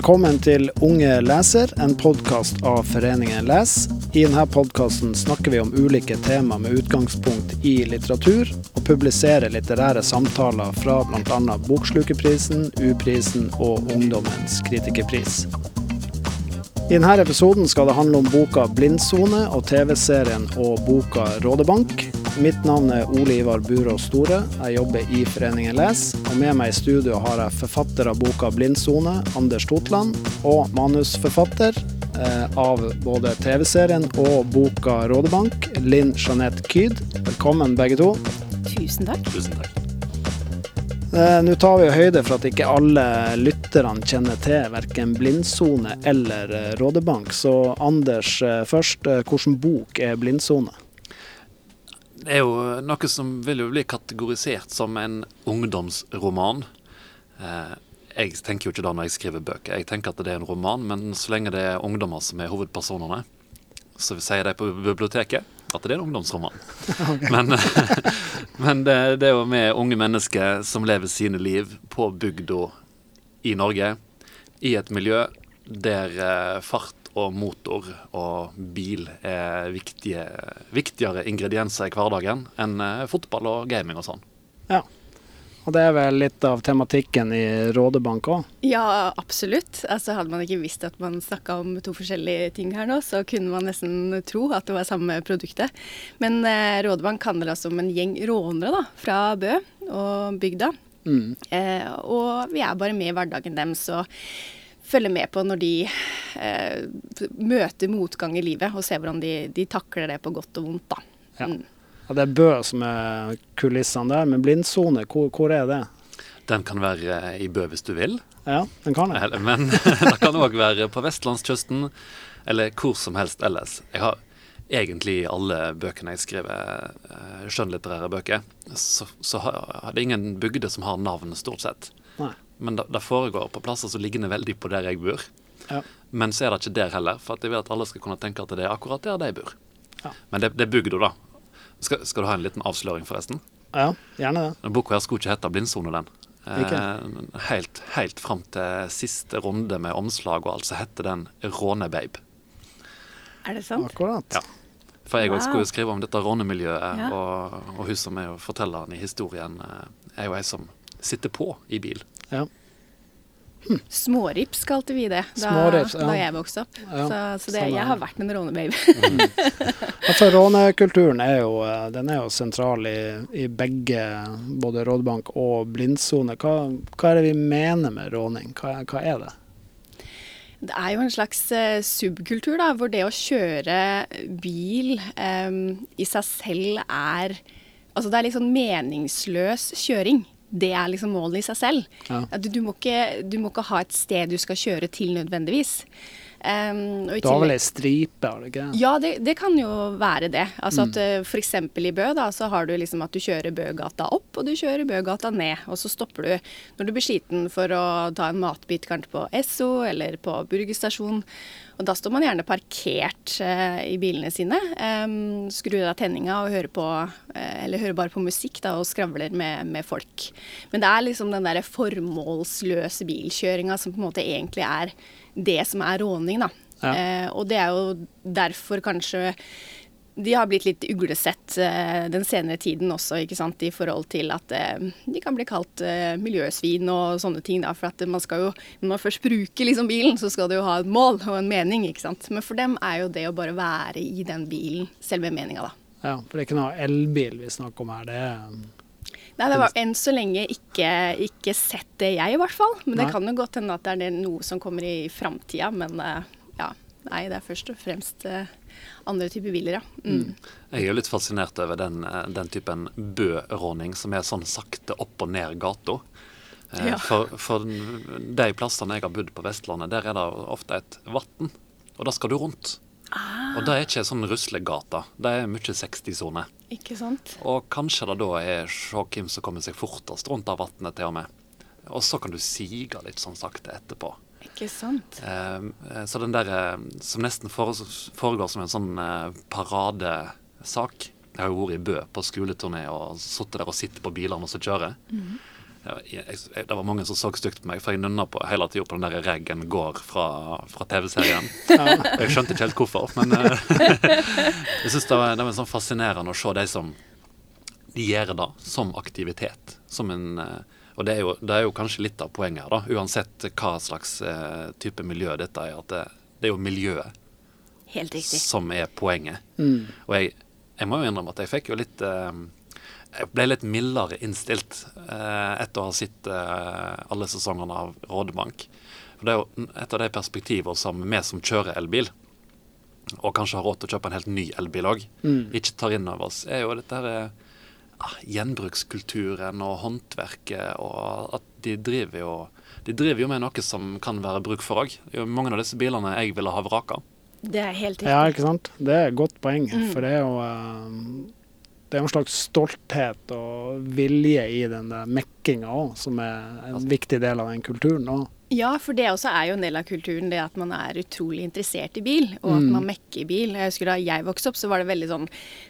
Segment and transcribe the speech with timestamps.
[0.00, 3.72] Velkommen til Unge leser, en podkast av Foreningen Les.
[4.16, 10.00] I denne podkasten snakker vi om ulike tema med utgangspunkt i litteratur, og publiserer litterære
[10.00, 11.58] samtaler fra bl.a.
[11.66, 15.42] Bokslukerprisen, U-prisen og Ungdommens kritikerpris.
[16.88, 22.19] I denne episoden skal det handle om boka 'Blindsone' og TV-serien og boka 'Rådebank'.
[22.38, 24.42] Mitt navn er Ole Ivar Burås Store.
[24.62, 26.02] Jeg jobber i Foreningen Les.
[26.30, 30.16] Og med meg i studio har jeg forfatter av boka 'Blindsone', Anders Totland,
[30.46, 31.76] og manusforfatter
[32.20, 37.02] eh, av både TV-serien og boka 'Rådebank', Linn Jeanette Kyd.
[37.26, 38.14] Velkommen, begge to.
[38.70, 39.24] Tusen takk.
[39.34, 39.72] Tusen takk.
[41.12, 43.06] Eh, Nå tar vi høyde for at ikke alle
[43.42, 47.34] lytterne kjenner til verken blindsone eller eh, Rådebank.
[47.34, 48.38] Så Anders,
[48.70, 50.72] først, hvilken bok er blindsone?
[52.20, 56.66] Det er jo noe som vil jo bli kategorisert som en ungdomsroman.
[57.40, 57.72] Eh,
[58.10, 59.78] jeg tenker jo ikke da når jeg skriver bøker.
[59.78, 62.52] Jeg tenker at det er en roman, men så lenge det er ungdommer som er
[62.52, 63.22] hovedpersonene,
[63.96, 66.56] så sier de på biblioteket at det er en ungdomsroman.
[67.32, 67.54] Men,
[68.64, 72.64] men det, det er jo med unge mennesker som lever sine liv på bygda
[73.46, 73.92] i Norge,
[74.66, 75.28] i et miljø
[75.70, 80.24] der eh, fart og motor og bil er viktige,
[80.74, 84.24] viktigere ingredienser i hverdagen enn eh, fotball og gaming og sånn.
[84.70, 84.84] Ja.
[85.68, 87.44] Og det er vel litt av tematikken i
[87.76, 88.46] Rådebank òg?
[88.64, 89.82] Ja, absolutt.
[89.92, 93.20] Altså, hadde man ikke visst at man snakka om to forskjellige ting her nå, så
[93.28, 95.74] kunne man nesten tro at det var samme produktet.
[96.22, 99.58] Men eh, Rådebank handler altså om en gjeng rånere da, fra Bø
[99.90, 100.72] og bygda.
[101.04, 101.36] Mm.
[101.52, 103.84] Eh, og vi er bare med i hverdagen deres
[104.90, 106.80] og følger med på når de eh,
[107.38, 110.88] møter motgang i livet, og ser hvordan de, de takler det på godt og vondt.
[110.90, 110.98] da.
[111.38, 111.46] Ja.
[111.46, 112.14] ja.
[112.16, 115.84] Det er Bø som er kulissene der, men blindsone, hvor, hvor er det?
[116.50, 118.18] Den kan være i Bø hvis du vil,
[118.48, 119.38] Ja, den kan jeg.
[119.44, 119.68] men
[120.00, 121.90] den kan òg være på vestlandskysten
[122.48, 123.78] eller hvor som helst ellers.
[123.92, 124.18] Jeg har
[124.72, 128.42] egentlig i alle bøkene jeg skriver, eh, skjønnlitterære bøker,
[128.74, 131.92] så, så har det ingen bygder som har navn, stort sett.
[132.18, 132.32] Nei.
[132.60, 135.22] Men det, det foregår på plasser som ligner veldig på der jeg bor.
[135.70, 135.80] Ja.
[136.12, 138.18] Men så er det ikke der heller, for at jeg vil at alle skal kunne
[138.20, 139.54] tenke at det er akkurat der de bor.
[140.04, 140.12] Ja.
[140.32, 141.12] Men det, det er bygda, da.
[141.80, 143.40] Skal, skal du ha en liten avsløring, forresten?
[143.72, 144.54] ja, gjerne det.
[144.64, 146.08] Denne boka her skulle ikke hete Blindsone, den.
[146.50, 152.18] Eh, helt, helt fram til siste runde med omslag og alt, så heter den Rånebabe.
[153.46, 153.86] Er det sant?
[153.92, 154.26] Akkurat.
[154.34, 154.42] Ja.
[155.10, 155.46] For jeg òg Wow.
[155.46, 157.08] skulle skrive om dette rånemiljøet, Ja.
[157.12, 160.68] og, og hun som er jo fortelleren i historien, eh, er jo ei som
[161.00, 162.02] sitter på i bil.
[162.30, 162.46] Ja.
[163.88, 166.06] Smårips kalte vi det da, Smårips, ja.
[166.06, 166.78] da jeg vokste opp.
[166.80, 168.76] Ja, Så, så det, jeg har vært en rånebabe.
[170.10, 173.00] Altså, Rånekulturen er jo, eh, den er jo sentral i,
[173.36, 174.00] i begge,
[174.62, 176.34] både rådbank og blindsone.
[176.40, 176.54] Hva,
[176.96, 178.50] hva er det vi mener med råning?
[178.58, 179.30] Hva, hva er det?
[180.60, 183.78] Det er jo en slags eh, subkultur, da, hvor det å kjøre
[184.42, 185.60] bil eh,
[186.00, 187.38] i seg selv er
[187.90, 190.20] Altså det er litt sånn meningsløs kjøring.
[190.50, 192.00] Det er liksom målet i seg selv.
[192.08, 192.24] Ja.
[192.36, 195.84] Du, du, må ikke, du må ikke ha et sted du skal kjøre til nødvendigvis.
[196.40, 198.66] Um, Du har vel ei stripe, har det ikke?
[198.80, 199.68] ja, det, det kan jo
[200.00, 200.46] være det.
[200.64, 200.90] Altså Mm.
[200.90, 201.54] at uh, F.eks.
[201.76, 204.86] i Bø da, så har du liksom at du kjører Bøgata opp, og du kjører
[204.88, 205.58] Bøgata ned.
[205.68, 206.32] Og så stopper du
[206.78, 207.82] når du blir sliten for å
[208.16, 211.20] ta en matbit kanskje på Esso eller på burgerstasjon.
[211.80, 214.58] Og da står man gjerne parkert uh, i bilene sine.
[214.76, 218.88] Um, skrur av tenninga og hører på, uh, eller hører bare på musikk da, og
[218.88, 220.26] skravler med, med folk.
[220.72, 224.92] Men det er liksom den derre formålsløse bilkjøringa som på en måte egentlig er
[225.46, 226.50] det som er råning, da.
[226.80, 226.94] Ja.
[226.94, 229.34] Eh, og det er jo derfor kanskje
[230.14, 234.32] de har blitt litt uglesett eh, den senere tiden også, ikke sant, i forhold til
[234.34, 237.62] at eh, de kan bli kalt eh, miljøsvin og sånne ting.
[237.64, 238.50] da, For at man skal jo,
[238.80, 241.50] når man først bruker liksom bilen, så skal det jo ha et mål og en
[241.50, 241.86] mening.
[241.88, 242.28] ikke sant.
[242.32, 245.76] Men for dem er jo det å bare være i den bilen selve meninga, da.
[246.00, 248.06] Ja, for det er ikke noe elbil vi snakker om her.
[248.08, 248.60] Det er
[249.40, 250.88] Nei, det var enn så lenge ikke,
[251.24, 252.74] ikke sett det, jeg i hvert fall.
[252.84, 253.12] Men det Nei.
[253.14, 255.70] kan jo godt hende at det er noe som kommer i framtida.
[255.72, 256.26] Men eh,
[256.58, 256.66] ja,
[257.08, 258.50] nei, det er først og fremst eh,
[259.08, 259.82] andre typer biler, ja.
[260.04, 260.34] Mm.
[260.74, 264.98] Jeg er jo litt fascinert over den, eh, den typen Bø-råning som er sånn sakte
[265.00, 265.96] opp og ned gata.
[266.76, 267.00] Ja.
[267.02, 271.48] For, for de plassene jeg har bodd på Vestlandet, der er det ofte et vann,
[271.96, 272.76] og da skal du rundt.
[273.56, 275.04] Og det er ikke sånn ruslegata.
[275.18, 276.44] det er mye 60-sone.
[276.70, 277.36] Ikke sant?
[277.42, 281.10] Og kanskje det da er se hvem som kommer seg fortest rundt av vannet til
[281.10, 281.38] og med.
[281.90, 284.12] Og så kan du sige litt sånn sakte etterpå.
[284.46, 285.18] Ikke sant?
[285.26, 291.42] Eh, eh, så den der eh, som nesten foregår som en sånn eh, paradesak Jeg
[291.42, 294.58] har jo vært i Bø på skoleturné og sittet der og sittet på bilene så
[294.60, 294.96] kjører.
[296.06, 298.68] Jeg, jeg, Det var mange som så stygt på meg, for jeg nynna på hele
[298.70, 300.26] tida på den der Reggen går fra,
[300.70, 301.48] fra TV-serien.
[301.70, 301.94] Ja.
[302.20, 303.54] Jeg skjønte ikke helt hvorfor, men uh,
[304.82, 306.90] jeg syns det, var, det var sånn fascinerende å se de som
[307.94, 309.76] de gjør det som aktivitet.
[309.90, 312.74] Som en, uh, og det er, jo, det er, jo, kanskje litt av poenget her,
[312.74, 315.78] da, uansett hva slags uh, type miljø dette er.
[315.78, 316.04] at det,
[316.40, 317.16] det er jo miljøet
[318.22, 319.40] som er poenget.
[319.58, 319.86] Mm.
[320.06, 320.34] Og jeg,
[320.76, 322.02] jeg, må jo innrømme at jeg fikk jo litt
[323.10, 328.66] jeg ble litt mildere innstilt eh, etter å ha sett eh, alle sesongene av Rådebank.
[329.18, 332.10] For Det er jo et av de perspektivene som vi som kjører elbil,
[333.18, 335.42] og kanskje har råd til å kjøpe en helt ny elbil òg, mm.
[335.58, 337.32] ikke tar inn over oss, er jo dette her,
[337.98, 342.34] ah, gjenbrukskulturen og håndverket, og at de driver jo
[342.86, 344.94] de driver jo med noe som kan være bruk for òg.
[345.28, 347.00] Mange av disse bilene jeg ville ha vraka.
[347.40, 348.08] Det er helt riktig.
[348.12, 348.70] Ja, ikke sant.
[348.78, 349.66] Det er et godt poeng.
[349.68, 349.90] Mm.
[349.92, 351.39] For det er jo uh,
[351.90, 357.18] det er en slags stolthet og vilje i den mekkinga òg, som er en viktig
[357.22, 358.06] del av den kulturen.
[358.06, 358.30] Også.
[358.50, 361.44] Ja, for det også er jo en del av kulturen, det at man er utrolig
[361.46, 362.70] interessert i bil, og at mm.
[362.74, 363.52] man mekker bil.
[363.54, 365.26] Jeg husker Da jeg vokste opp, så var det veldig sånn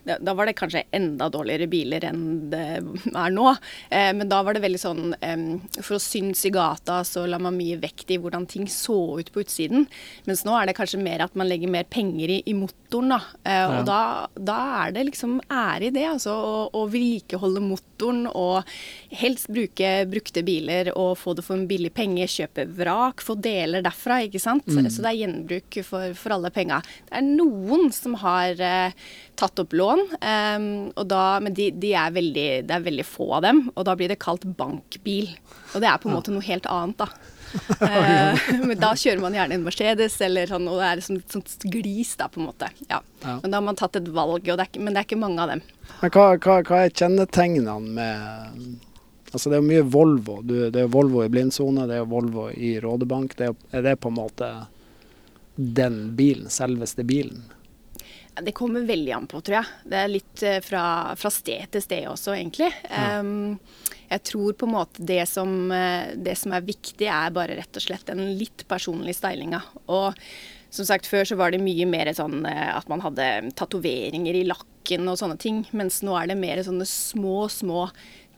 [0.09, 2.23] Da, da var det kanskje enda dårligere biler enn
[2.53, 3.51] det er nå.
[3.93, 5.43] Eh, men da var det veldig sånn eh,
[5.77, 9.29] For å synes i gata, så la man mye vekt i hvordan ting så ut
[9.33, 9.85] på utsiden.
[10.25, 13.21] Mens nå er det kanskje mer at man legger mer penger i, i motoren, da.
[13.45, 13.69] Eh, ja.
[13.77, 14.01] Og da,
[14.41, 16.39] da, er det liksom ære i det, altså.
[16.73, 18.65] Å vedlikeholde motoren og
[19.21, 22.25] helst bruke brukte biler og få det for en billig penge.
[22.31, 24.69] Kjøpe vrak, få deler derfra, ikke sant.
[24.69, 24.89] Mm.
[24.91, 26.81] Så det er gjenbruk for, for alle penga.
[27.09, 28.97] Det er noen som har eh,
[29.41, 30.69] tatt opp lån, um,
[31.09, 33.63] da, men de, de er veldig, det er veldig få av dem.
[33.75, 35.31] Og da blir det kalt bankbil.
[35.75, 37.37] Og det er på en måte noe helt annet, da.
[37.83, 41.67] uh, men da kjører man gjerne en Mercedes, eller sånn, og det er sånn, sånt
[41.73, 42.71] glis, da, på en måte.
[42.89, 43.01] Ja.
[43.25, 43.39] Ja.
[43.43, 45.55] Men da har man tatt et valg, det er, men det er ikke mange av
[45.55, 45.65] dem.
[46.01, 48.87] Men hva, hva, hva er kjennetegnene med
[49.31, 50.41] Altså det er mye Volvo.
[50.43, 53.37] Du, det er Volvo i blindsone, det er Volvo i Rådebank.
[53.39, 54.51] Det er, er, det på en måte
[55.55, 57.45] den bilen, selveste bilen?
[58.41, 59.79] Det kommer veldig an på, tror jeg.
[59.91, 60.85] Det er litt eh, fra,
[61.19, 62.71] fra sted til sted også, egentlig.
[62.89, 63.21] Ja.
[63.21, 63.59] Um,
[64.11, 67.79] jeg tror på en måte det som, eh, det som, er viktig, er bare rett
[67.79, 69.61] og slett den litt personlige stylinga.
[69.87, 70.19] Og
[70.71, 74.47] som sagt, før så var det mye mer sånn eh, at man hadde tatoveringer i
[74.49, 75.63] lakken og sånne ting.
[75.77, 77.89] Mens nå er det mer sånne små, små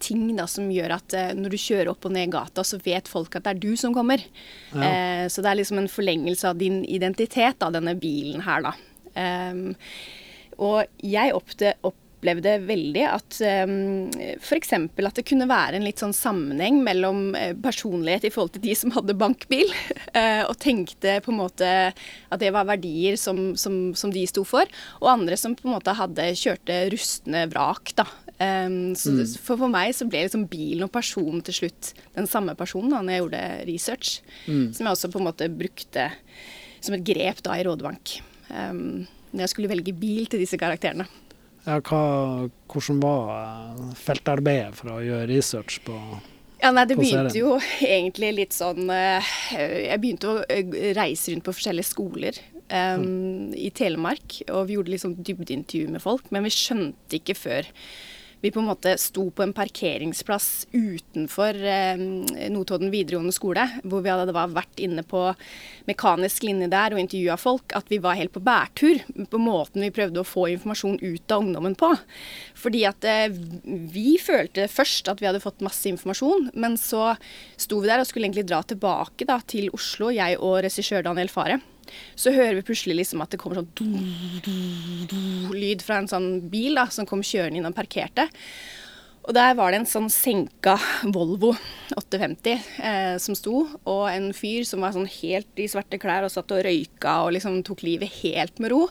[0.02, 3.10] ting da, som gjør at eh, når du kjører opp og ned gata, så vet
[3.10, 4.24] folk at det er du som kommer.
[4.72, 4.82] Ja.
[4.88, 8.76] Eh, så det er liksom en forlengelse av din identitet, da, denne bilen her, da.
[9.12, 9.74] Um,
[10.62, 11.74] og jeg oppte,
[12.22, 14.08] opplevde veldig at um,
[14.38, 14.72] f.eks.
[14.78, 18.76] at det kunne være en litt sånn sammenheng mellom eh, personlighet i forhold til de
[18.78, 19.72] som hadde bankbil,
[20.14, 24.46] uh, og tenkte på en måte at det var verdier som, som, som, de sto
[24.48, 24.70] for,
[25.02, 27.96] og andre som på en måte hadde kjørte rustne vrak.
[27.98, 28.06] da.
[28.42, 29.22] Um, så mm.
[29.44, 33.02] for, for meg så ble liksom bilen og personen til slutt den samme personen da
[33.04, 34.12] når jeg gjorde research,
[34.48, 34.68] mm.
[34.74, 36.08] som jeg også på en måte brukte
[36.82, 38.16] som et grep da i Rådebank.
[38.50, 41.06] Um, når jeg skulle velge bil til disse karakterene.
[41.62, 42.02] Ja, hva,
[42.72, 45.94] hvordan var eh, feltarbeidet for å gjøre research på
[46.58, 47.52] ja, nei, Det begynte jo
[47.86, 53.70] egentlig litt sånn eh, Jeg begynte å eh, reise rundt på forskjellige skoler um, i
[53.74, 54.40] Telemark.
[54.48, 57.70] Og vi gjorde liksom dybdeintervju med folk, men vi skjønte ikke før
[58.42, 62.00] vi på en måte sto på en parkeringsplass utenfor eh,
[62.50, 65.28] Notodden videregående skole, hvor vi hadde vært inne på
[65.86, 68.98] mekanisk linje der og intervjua folk, at vi var helt på bærtur
[69.30, 71.92] på måten vi prøvde å få informasjon ut av ungdommen på.
[72.58, 73.28] Fordi at eh,
[73.94, 77.12] vi følte først at vi hadde fått masse informasjon, men så
[77.54, 81.30] sto vi der og skulle egentlig dra tilbake da, til Oslo, jeg og regissør Daniel
[81.30, 81.62] Fare.
[82.18, 83.86] Så hører vi plutselig liksom at det kommer sånn du,
[84.44, 84.54] du,
[85.10, 85.18] du,
[85.56, 88.28] lyd fra en sånn bil da, som kom kjørende inn og parkerte.
[89.22, 90.74] Og der var det en sånn senka
[91.14, 91.52] Volvo
[91.94, 96.34] 850 eh, som sto, og en fyr som var sånn helt i svarte klær og
[96.34, 98.88] satt og røyka og liksom tok livet helt med ro.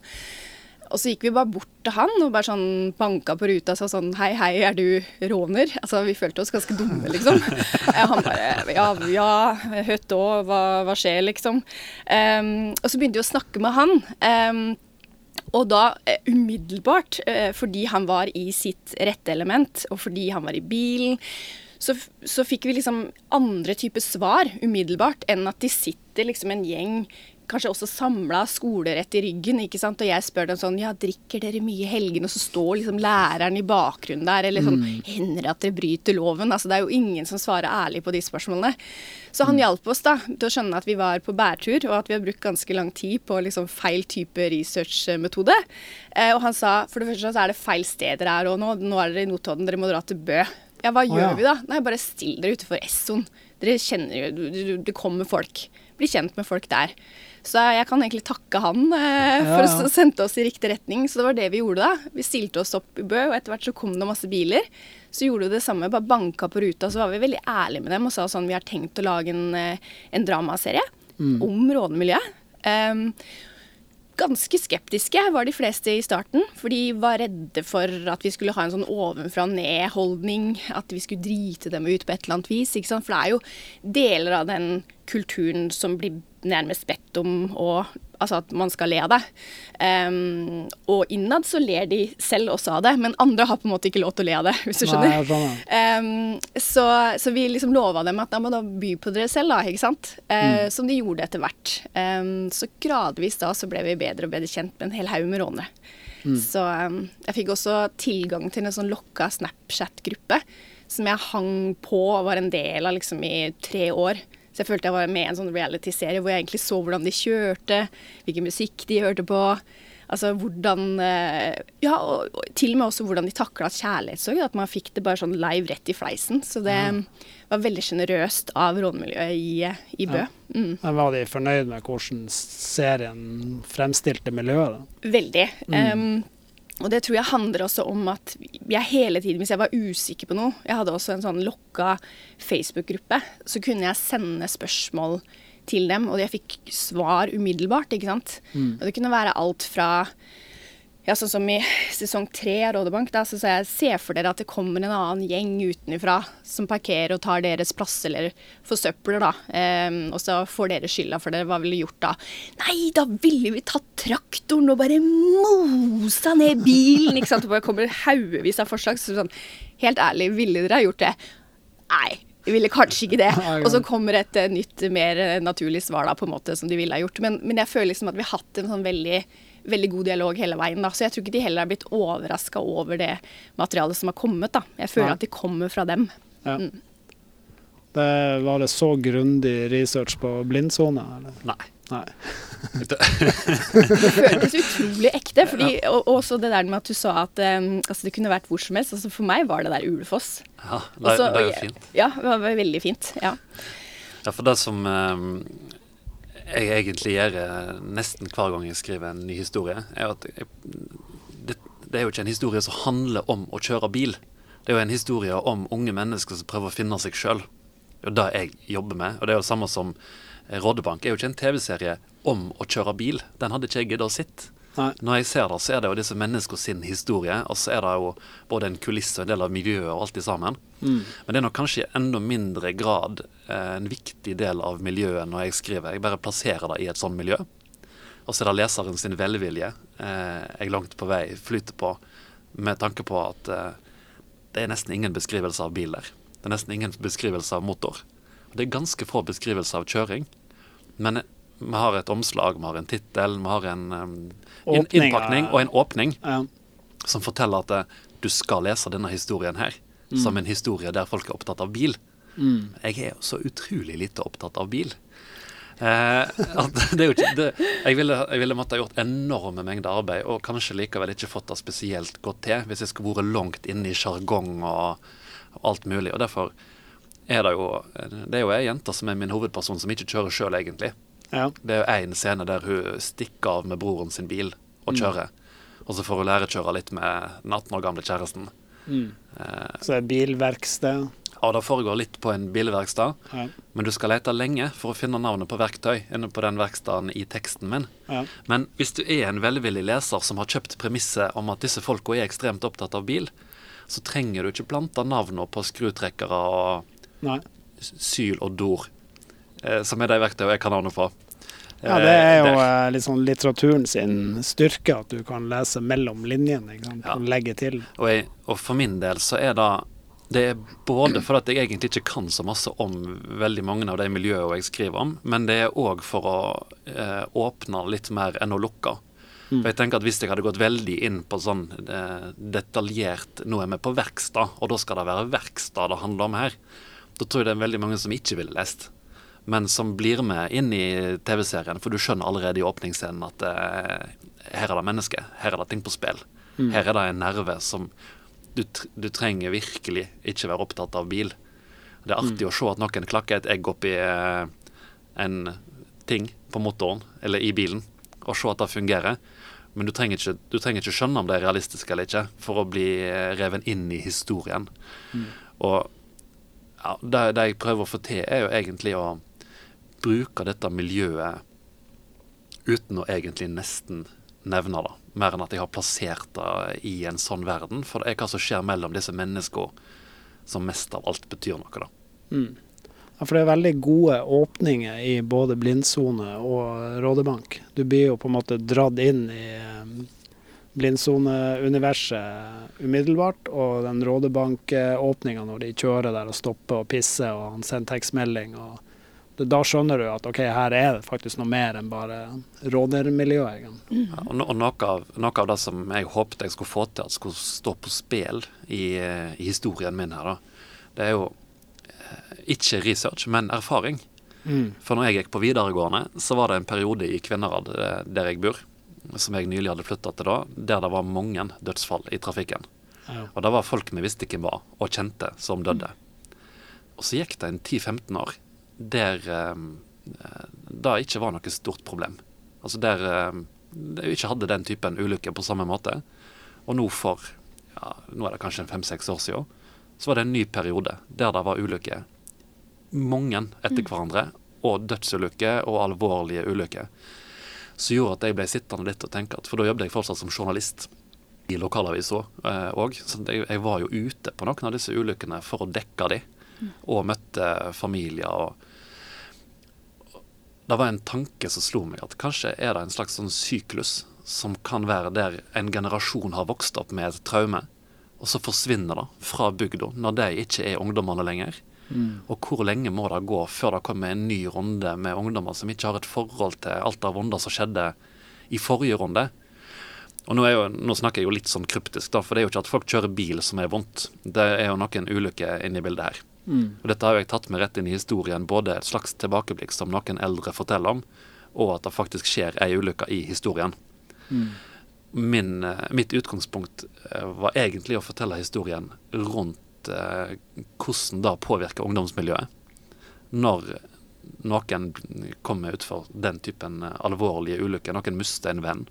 [0.92, 3.80] Og så gikk vi bare bort til han og bare sånn banka på ruta og
[3.80, 5.72] sa sånn Hei, hei, er du råner?
[5.82, 7.40] Altså, vi følte oss ganske dumme, liksom.
[7.96, 9.32] han bare Ja, ja,
[9.88, 11.64] høtt òg, hva, hva, skjer, liksom?
[12.06, 13.98] Um, og så begynte vi å snakke med han.
[14.20, 14.64] Um,
[15.56, 20.46] og da uh, umiddelbart, uh, fordi han var i sitt rette element, og fordi han
[20.48, 21.20] var i bilen,
[21.82, 26.62] så, så, fikk vi liksom andre typer svar umiddelbart enn at de sitter liksom en
[26.68, 26.98] gjeng
[27.52, 29.60] kanskje også samla skolerett i ryggen.
[29.66, 30.02] ikke sant?
[30.02, 32.30] Og jeg spør dem sånn Ja, drikker dere mye i helgene?
[32.30, 34.48] Og så står liksom læreren i bakgrunnen der.
[34.50, 34.88] Eller sånn mm.
[35.08, 36.52] Hender det at dere bryter loven?
[36.52, 38.74] Altså det er jo ingen som svarer ærlig på de spørsmålene.
[39.32, 39.62] Så han mm.
[39.64, 42.24] hjalp oss da til å skjønne at vi var på bærtur, og at vi har
[42.24, 45.56] brukt ganske lang tid på liksom feil type researchmetode.
[46.16, 48.60] Eh, og han sa for det første så er det feil sted dere er og
[48.62, 48.76] nå.
[48.82, 50.42] Nå er dere i Notodden, dere må dra til Bø.
[50.82, 51.34] Ja, hva oh, gjør ja.
[51.38, 51.56] vi da?
[51.70, 53.26] Nei, bare still dere utenfor Essoen.
[53.62, 55.68] Dere kjenner jo Det kommer folk.
[56.00, 56.94] Bli kjent med folk der.
[57.44, 59.66] Så jeg kan egentlig takke han eh, for Ja, ja.
[59.66, 61.08] å sende sendte oss i riktig retning.
[61.10, 62.12] Så det var det vi gjorde da.
[62.14, 64.68] Vi stilte oss opp i Bø, og etter hvert så kom det masse biler.
[65.12, 66.92] Så gjorde vi det samme, bare banka på ruta.
[66.92, 69.34] Så var vi veldig ærlige med dem og sa sånn vi har tenkt å lage
[69.34, 70.86] en, eh, en dramaserie
[71.22, 72.38] om rånemiljøet.
[72.66, 73.12] Um,
[74.22, 78.54] ganske skeptiske var de fleste i starten, for de var redde for at vi skulle
[78.56, 82.74] ha en sånn ovenfra-og-ned-holdning, at vi skulle drite dem ut på et eller annet vis.
[82.74, 83.40] For det er jo
[84.00, 84.68] deler av den
[85.10, 87.84] kulturen som blir nærmest bedt om å
[88.22, 89.18] Altså at man skal le av det.
[89.82, 93.72] Um, og innad så ler de selv også av det, men andre har på en
[93.72, 95.24] måte ikke lov til å le av det, hvis du skjønner.
[95.26, 95.80] Nei.
[95.98, 96.84] Um, så,
[97.18, 99.82] så vi liksom lova dem at da må da by på dere selv, da, ikke
[99.82, 100.12] sant.
[100.30, 101.74] Eh, Som de gjorde etter hvert.
[101.98, 105.26] Um, så gradvis da så ble vi bedre og bedre kjent med en hel haug
[105.32, 105.74] med rånere.
[106.22, 110.44] Så um, jeg fikk også tilgang til en sånn lokka Snapchat-gruppe
[110.92, 114.22] som jeg hang på og var en del av liksom i tre år.
[114.52, 117.08] Så jeg følte jeg var med i en sånn reality-serie hvor jeg egentlig så hvordan
[117.08, 117.86] de kjørte,
[118.28, 119.42] hvilken musikk de hørte på.
[120.12, 124.42] Altså hvordan eh, Ja, og, og til og med også hvordan de takla kjærlighetssorg.
[124.44, 126.44] At man fikk det bare sånn live rett i fleisen.
[126.44, 126.78] Så det
[127.52, 129.72] var veldig sjenerøst av rånemiljøet i,
[130.04, 130.26] i Bø.
[130.26, 130.28] Ja.
[130.52, 130.76] Mm.
[130.82, 133.24] Men var de fornøyd med hvordan serien
[133.72, 134.82] fremstilte miljøet?
[134.82, 135.10] da?
[135.16, 135.48] Veldig.
[135.72, 136.06] Um,
[136.84, 138.36] og det tror jeg handler også om at
[138.70, 141.96] jeg hele tiden, hvis jeg var usikker på noe Jeg hadde også en sånn lokka
[142.42, 143.22] Facebook-gruppe.
[143.46, 145.20] Så kunne jeg sende spørsmål
[145.70, 147.94] til dem, og jeg fikk svar umiddelbart.
[147.94, 148.40] ikke sant?
[148.80, 149.90] Og det kunne være alt fra
[151.02, 151.58] ja, sånn som i
[151.96, 154.94] sesong tre av Rådebank, da, så sa jeg se for dere at det kommer en
[154.94, 158.30] annen gjeng utenfra som parkerer og tar deres plass eller
[158.70, 159.32] forsøpler, da.
[159.50, 161.42] Um, og så får dere skylda for det.
[161.50, 162.14] Hva ville du gjort da?
[162.68, 167.50] Nei, da ville vi tatt traktoren og bare mosa ned bilen, ikke sant.
[167.50, 169.02] Det kommer haugevis av forslag.
[169.02, 169.34] Så sånn,
[169.82, 171.16] helt ærlig, ville dere ha gjort det?
[171.98, 172.12] Nei.
[172.46, 173.34] Vi ville kanskje ikke det.
[173.64, 176.70] Og så kommer et eh, nytt, mer eh, naturlig svar da, på en måte som
[176.70, 177.22] de ville ha gjort.
[177.26, 179.26] Men, men jeg føler liksom at vi har hatt en sånn veldig
[179.66, 180.82] veldig god dialog hele veien.
[180.82, 183.18] da, Så jeg tror ikke de heller er blitt overraska over det
[183.58, 184.52] materialet som har kommet.
[184.52, 184.62] da.
[184.78, 185.14] Jeg føler Nei.
[185.20, 186.10] at de kommer fra dem.
[186.46, 186.58] Ja.
[187.92, 191.04] Det var det så grundig research på blindsone?
[191.18, 191.34] eller?
[191.44, 191.60] Nei.
[191.92, 192.06] Nei.
[192.92, 192.98] Det
[194.16, 195.44] føltes utrolig ekte.
[195.50, 198.32] fordi, og, og også det der med at du sa at um, altså det kunne
[198.32, 198.94] vært hvor som helst.
[198.96, 200.42] altså For meg var det der Ulefoss.
[200.64, 201.90] Ja, det, Også- det er jo fint.
[201.98, 203.12] Ja, det var veldig fint.
[203.22, 203.36] ja.
[204.22, 205.22] Ja, for det som eh,
[206.52, 210.48] jeg egentlig gjør eh, nesten hver gang jeg skriver en ny historie, er at jeg,
[211.48, 214.16] det, det er jo ikke en historie som handler om å kjøre bil.
[214.62, 217.44] Det er jo en historie om unge mennesker som prøver å finne seg sjøl.
[218.02, 219.20] Det er det jeg jobber med.
[219.20, 219.96] Og det er jo det samme som
[220.52, 221.02] Rådebank.
[221.02, 223.22] Det er jo ikke en TV-serie om å kjøre bil.
[223.42, 224.52] Den hadde ikke jeg giddet å sitte.
[224.78, 224.92] Nei.
[225.04, 227.84] Når jeg ser det, så er det jo disse menneskene sin historie, og så er
[227.84, 228.12] det jo
[228.52, 230.60] både en kulisse og en del av miljøet og alt det sammen.
[230.82, 235.28] Men det er nok kanskje i enda mindre grad eh, en viktig del av miljøet
[235.30, 235.94] når jeg skriver.
[235.94, 237.38] Jeg bare plasserer det i et sånt miljø.
[238.26, 241.96] Og så er det leseren sin velvilje eh, jeg langt på vei flyter på,
[242.64, 243.70] med tanke på at eh,
[244.56, 246.08] det er nesten ingen beskrivelse av bil der.
[246.40, 248.02] Det er nesten ingen beskrivelse av motor.
[248.50, 250.26] Og det er ganske få beskrivelser av kjøring.
[250.98, 251.22] Men
[251.62, 254.16] vi har et omslag, vi har en tittel, vi har en um,
[254.66, 256.42] inn, innpakning og en åpning Ja.
[257.06, 259.78] som forteller at uh, du skal lese denne historien her
[260.12, 261.94] som en historie der folk er opptatt av bil.
[262.36, 264.92] Jeg er jo så utrolig lite opptatt av bil.
[265.82, 266.28] Eh,
[266.62, 270.26] at det jo ikke, det, jeg, ville, jeg ville måtte ha gjort enorme mengder arbeid,
[270.30, 273.90] og kanskje likevel ikke fått det spesielt godt til hvis jeg skulle vært langt inne
[273.90, 275.00] i sjargong og,
[275.58, 276.14] og alt mulig.
[276.14, 276.52] og Derfor
[277.32, 277.70] er det jo
[278.28, 280.92] Det er jo ei jente som er min hovedperson, som ikke kjører sjøl, egentlig.
[281.32, 281.50] Ja.
[281.64, 284.54] Det er jo én scene der hun stikker av med broren sin bil
[284.88, 285.30] og kjører.
[285.88, 288.50] Og så får hun lærekjøre litt med den 18 år gamle kjæresten.
[288.88, 291.10] Eh, Så det er bilverksted.
[291.42, 293.48] Ja, det foregår litt på en bilverkstad, Ja.
[293.74, 297.10] men du skal lete lenge for å finne navnet på verktøy inne på den verkstaden
[297.16, 297.88] i teksten min.
[298.08, 298.26] Ja.
[298.48, 302.14] Men hvis du er en velvillig leser som har kjøpt premisset om at disse folka
[302.14, 303.30] er ekstremt opptatt av bil,
[303.88, 306.86] så trenger du ikke plante navnene på skrutrekkere og
[307.26, 307.40] Nei.
[307.82, 308.86] syl og dor,
[309.86, 311.12] som er de verktøyene jeg kan navnet på.
[311.82, 315.82] Ja, det er jo Eh, eh, litt sånn litteraturen sin styrke, at du kan lese
[315.82, 316.78] mellom linjene.
[316.78, 317.06] Ikke sant?
[317.06, 317.16] Ja.
[317.16, 317.82] Kan legge til.
[317.98, 319.72] Og, jeg, og for min del så er det
[320.32, 322.94] Det er både for at jeg egentlig ikke kan så masse om
[323.42, 326.38] veldig mange av de miljøene jeg skriver om, men det er òg for å
[326.88, 328.96] eh, åpne litt mer enn å lukke.
[329.52, 333.60] For jeg tenker at Hvis jeg hadde gått veldig inn på sånn eh, detaljert Nå
[333.60, 336.56] er vi på verkstad, og da skal det være verkstad det handler om her.
[337.20, 338.88] Da tror jeg det er veldig mange som ikke ville lest.
[339.50, 344.12] Men som blir med inn i TV-serien, for du skjønner allerede i åpningsscenen at eh,
[344.54, 346.20] her er det mennesker, her er det ting på spill.
[346.62, 347.88] Her er det en nerve som
[348.54, 351.32] du, du, trenger virkelig ikke være opptatt av bil.
[352.04, 352.50] Det er artig mm.
[352.50, 354.44] å se at noen klakker et egg oppi eh,
[355.22, 355.38] en
[356.10, 357.84] ting på motoren eller i bilen,
[358.26, 359.18] og se at det fungerer.
[359.74, 362.62] Men du trenger, ikke, du trenger ikke skjønne om det er realistisk eller ikke, for
[362.62, 364.68] å bli eh, reven inn i historien.
[365.16, 365.28] Mm.
[365.64, 365.78] Og
[366.82, 369.06] ja, det, det, jeg prøver å få til, er jo egentlig å
[370.02, 371.46] bruke dette miljøet
[372.66, 374.06] uten å egentlig nesten
[374.44, 374.92] nevne det.
[375.14, 377.84] Mer enn at jeg har plassert det i en sånn verden.
[377.88, 379.72] For det er hva som skjer mellom disse menneskene
[380.46, 381.88] som mest av alt betyr noe, da.
[382.32, 382.56] Mm.
[383.20, 386.68] Ja, for det er veldig gode åpninger i både blindsone og
[387.04, 387.62] Rådebank.
[387.78, 389.86] Du blir jo på en måte dratt inn i eh,
[390.74, 393.52] blindsoneuniverset umiddelbart.
[393.54, 398.58] Og den Rådebank-åpninga når de kjører der og stopper og pisser og han sender tekstmelding.
[398.58, 398.91] og
[399.38, 402.18] da skjønner du at ok, her er det faktisk noe mer enn bare
[402.74, 403.68] rånermiljøet.
[403.94, 407.08] Ja, og, og noe, av, noe, av, det som jeg håpet jeg skulle få til
[407.08, 410.66] at skulle stå på spill i, i historien min her, da,
[410.98, 411.30] det er jo
[411.88, 414.02] eh, ikke research, men erfaring.
[414.44, 414.74] Mm.
[414.84, 418.32] For når jeg gikk på videregående, så var det en periode i Kvinnherad, eh, der
[418.32, 418.60] jeg bor,
[419.16, 422.68] som jeg nylig hadde flytta til da, der det var mange dødsfall i trafikken.
[423.08, 423.26] Ja.
[423.34, 425.90] Og det var folk vi visste hvem var, og kjente, som døde.
[425.90, 426.08] Mm.
[427.00, 428.36] Og så gikk det en 10-15 år
[428.90, 429.56] der eh,
[430.72, 432.18] det ikke var noe stort problem.
[432.62, 436.02] Altså der eh, de ikke hadde den typen ulykker på samme måte.
[436.68, 437.24] Og nå for
[437.76, 439.46] ja, nå er det kanskje fem-seks år siden,
[439.98, 442.04] så var det en ny periode der det var ulykker.
[442.92, 443.88] Mange etter mm.
[443.88, 444.24] hverandre,
[444.68, 446.90] og dødsulykker og alvorlige ulykker.
[447.76, 450.20] Som gjorde at jeg ble sittende litt og tenke at For da jobbet jeg fortsatt
[450.20, 450.90] som journalist
[451.50, 452.92] i lokalavisa òg.
[452.94, 456.10] Eh, så jeg, jeg, var jo ute på noen av disse ulykkene for å dekke
[456.14, 456.20] de,
[456.60, 456.74] mm.
[456.94, 457.48] og møtte
[457.78, 458.30] familier.
[458.30, 458.71] og
[460.72, 464.06] det var en tanke som slo meg, at kanskje er det en slags sånn syklus
[464.24, 467.60] som kan være der en generasjon har vokst opp med et traume,
[468.24, 471.60] og så forsvinner det fra bygda når de ikke er ungdommene lenger.
[471.90, 472.24] Mm.
[472.32, 475.76] Og hvor lenge må det gå før det kommer en ny runde med ungdommer som
[475.76, 477.90] ikke har et forhold til alt det vonde som skjedde
[478.48, 479.28] i forrige runde?
[480.30, 482.54] Og nå, jo, nå, snakker jeg jo litt sånn kryptisk, da, for det er jo
[482.54, 484.08] ikke at folk kjører bil som er vondt.
[484.24, 486.28] Det er jo noen ulykker inne i bildet her.
[486.52, 486.66] Mm.
[486.82, 489.94] Og Dette har jeg tatt med rett inn i historien, både et slags tilbakeblikk som
[489.94, 491.04] noen eldre forteller om,
[491.56, 493.74] og at det faktisk skjer ei ulykke i historien.
[494.30, 494.50] Mm.
[495.12, 500.36] Min, eh, mitt utgangspunkt eh, var egentlig å fortelle historien rundt eh,
[500.80, 502.60] hvordan det påvirker ungdomsmiljøet.
[503.32, 503.72] Når
[504.48, 504.92] noen
[505.42, 508.84] kommer utfor den typen eh, alvorlige ulykker, noen mister en venn.